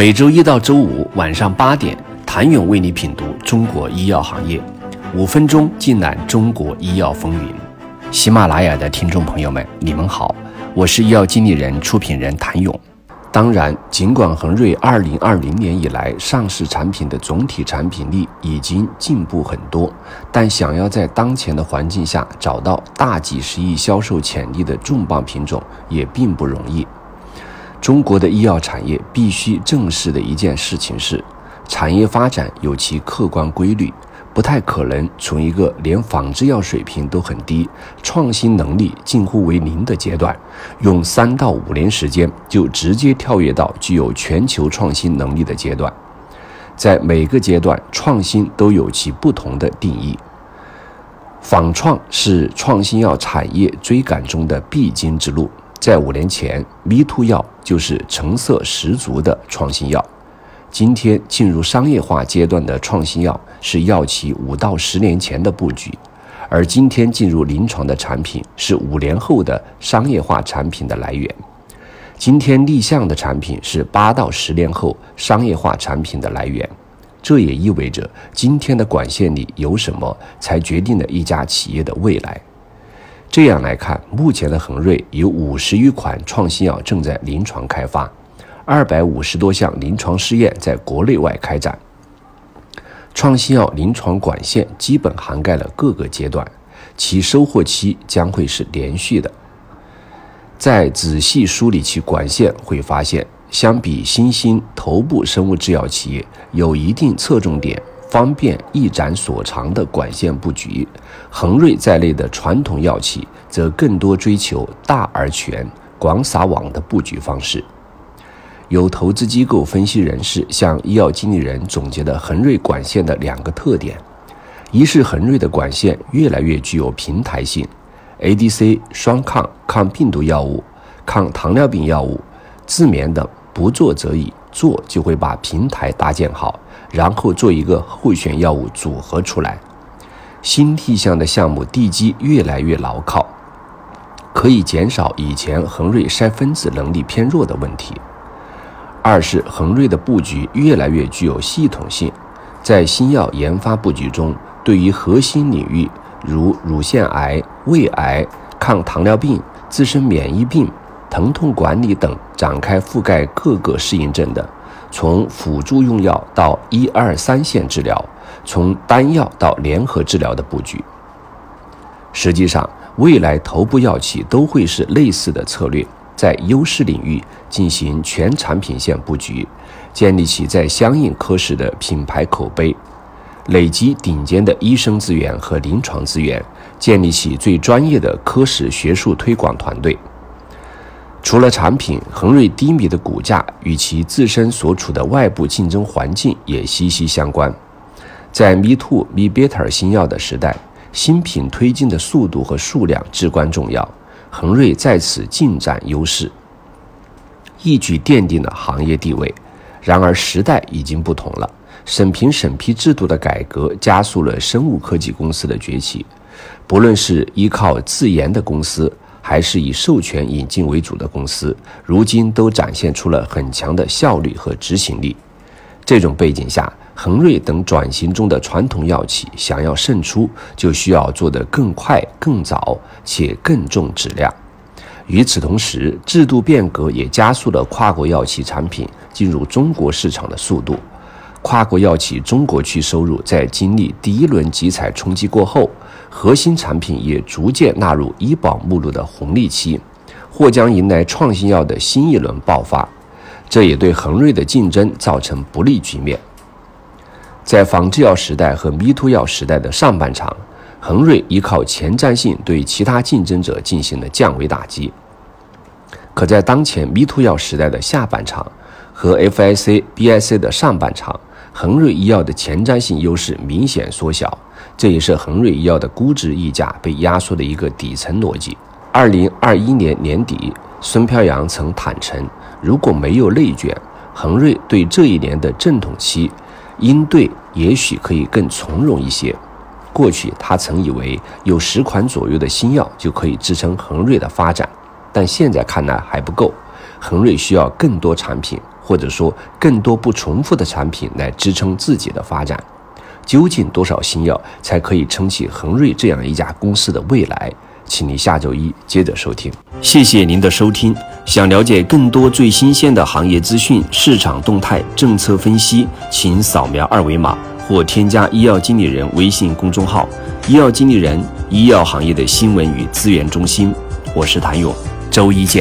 [0.00, 4.58] 每周一到周五晚上八点，谭勇为你品读中国医药行业，
[5.14, 7.54] 五分钟尽览中国医药风云。
[8.10, 10.34] 喜马拉雅的听众朋友们，你们好，
[10.72, 12.74] 我是医药经理人、出品人谭勇。
[13.30, 19.92] 当然，尽管恒瑞二零二零年以来上市产品的总体产品力已经进步很多，
[20.32, 26.86] 但想要在当前的环境下找到大几十亿销售潜力的重磅品种也并不容易。
[27.80, 31.24] 中国的医药产业必须正视的一件事情是，
[31.66, 33.92] 产业发展有其客观规律。
[34.32, 37.68] 不太可能从一个连仿制药水平都很低、
[38.00, 40.34] 创新能力近乎为零的阶段，
[40.82, 45.92] 用三到五年时间就直接跳跃到具有全球创新能力的阶段。
[46.76, 50.16] 在每个阶段，创新都有其不同的定义。
[51.40, 55.50] 仿创是创新药产业追赶中的必经之路。
[55.80, 60.04] 在五年前，Me Too 药就是成色十足的创新药。
[60.70, 65.90] 今天进入商业化阶段的创新药是药企五到十年前的布局，
[66.50, 71.34] 而今天进入临床的产品是五年后的商业化产品的来源。
[72.18, 76.68] 今天立项的产品是八到十年后商业化产品的来源。
[77.22, 82.38] 这也意味着今天的管线里有什么，才决定了一家企业的未来。
[83.30, 88.10] 这样来看，目前的恒瑞有五十余款创新药正在临床开发。
[88.64, 91.78] 二百五十多项临床试验在国内外开展，
[93.14, 96.44] 创新药临床管线基本涵盖了各个阶段，
[96.96, 99.30] 其收获期将会是连续的。
[100.58, 107.80] 在仔细梳理其管线，会发现，相比新兴头部生物制药企业，有一定侧重点、
[108.10, 110.86] 方便一展所长的管线布局，
[111.30, 115.64] 恒瑞在内的传统药企则更多追求大而全、
[115.96, 117.64] 广撒网的布局方式。
[118.68, 123.96] 有投资机构分析人士向医药经理人总结了恒瑞管线的两个特点：
[124.72, 127.64] 一是恒瑞的管线越来越具有平台性
[128.20, 130.62] ，ADC、双抗、抗病毒药物、
[131.06, 132.20] 抗糖尿病药物、
[132.66, 133.24] 自眠等。
[133.60, 136.58] 不做则已，做就会把平台搭建好，
[136.90, 139.58] 然后做一个候选药物组合出来。
[140.40, 143.26] 新立项的项目地基越来越牢靠，
[144.32, 147.94] 可以减少以前恒瑞筛分子能力偏弱的问题。
[149.02, 152.10] 二是恒瑞的布局越来越具有系统性，
[152.62, 154.34] 在新药研发布局中，
[154.64, 155.86] 对于核心领域
[156.24, 158.26] 如乳腺癌、胃癌、
[158.58, 159.38] 抗糖尿病、
[159.68, 160.66] 自身免疫病、
[161.10, 164.48] 疼痛管理等展开覆盖各个适应症的，
[164.90, 168.02] 从辅助用药到一二三线治疗，
[168.44, 170.82] 从单药到联合治疗的布局。
[172.12, 175.86] 实际上，未来头部药企都会是类似的策略。
[176.16, 179.48] 在优势领域进行全产品线布局，
[179.90, 182.76] 建立起在相应科室的品牌口碑，
[183.46, 186.44] 累积顶尖的医生资源和临床资源，
[186.78, 189.96] 建立起最专业的科室学术推广团队。
[191.22, 197.54] 除了产品，恒瑞低迷的股价与其自身所处的外部竞争环境也息息相关。
[198.32, 200.56] 在 Me Too、Me Better 新药的时代，
[200.92, 203.86] 新品推进的速度和数量至关重要。
[204.30, 206.30] 恒瑞在此尽占优势，
[207.62, 209.32] 一举奠定了行业地位。
[209.82, 211.50] 然而时代已经不同了，
[211.84, 216.06] 审评审批制度的改革加速了生物科技公司的崛起。
[216.66, 218.90] 不论是依靠自研的公司，
[219.30, 225.14] 还是以授权引进为主的公司，如今都展现出了很强的效率和执行力。
[225.84, 234.34] 这种背景下，恒瑞等转型中的传统药企想要胜出，就需要做得更快、更早且更重质量。
[235.06, 240.74] 与此同时，制度变革也加速了跨国药企产品进入中国市场的速度。
[241.40, 245.70] 跨国药企中国区收入在经历第一轮集采冲击过后，
[246.10, 249.80] 核心产品也逐渐纳入医保目录的红利期，
[250.30, 252.86] 或将迎来创新药的新一轮爆发。
[253.48, 256.18] 这也对恒瑞的竞争造成不利局面。
[257.42, 260.36] 在仿制药时代和 Me Too 药时代的上半场，
[260.80, 264.92] 恒瑞依靠前瞻性对其他竞争者进行了降维打击；
[266.14, 268.46] 可在当前 Me Too 药时代的下半场
[268.92, 271.18] 和 FIC、BIC 的上半场，
[271.52, 274.36] 恒瑞医药的前瞻性优势明显缩小。
[274.76, 278.56] 这也是恒瑞医药的估值溢价被压缩的一个底层逻辑。
[278.92, 282.26] 二零二一年年底，孙飘扬曾坦诚，
[282.60, 283.76] 如果没有内卷，
[284.14, 286.30] 恒瑞对这一年的阵痛期。
[286.78, 289.36] 应对也许可以更从容一些。
[289.92, 294.66] 过去他曾以为有十款左右的新药就可以支撑恒瑞的发展，
[295.12, 296.54] 但现在看来还不够。
[296.98, 298.58] 恒瑞需要更多产品，
[298.90, 302.60] 或者说更多不重复的产品来支撑自己的发展。
[303.24, 307.52] 究竟多少新药才可以撑起恒瑞这样一家公司的未来？
[307.84, 309.52] 请你下周一接着收听。
[309.80, 310.92] 谢谢您的收听。
[311.24, 317.38] 想了解更多最新鲜的行业资讯、市场动态、政策分析，请扫描二维码
[317.68, 320.08] 或添加医药经理人微信公众号
[320.48, 323.72] “医药经理人”——医药行业的新闻与资源中心。
[324.16, 324.74] 我是谭勇，
[325.12, 325.59] 周一见。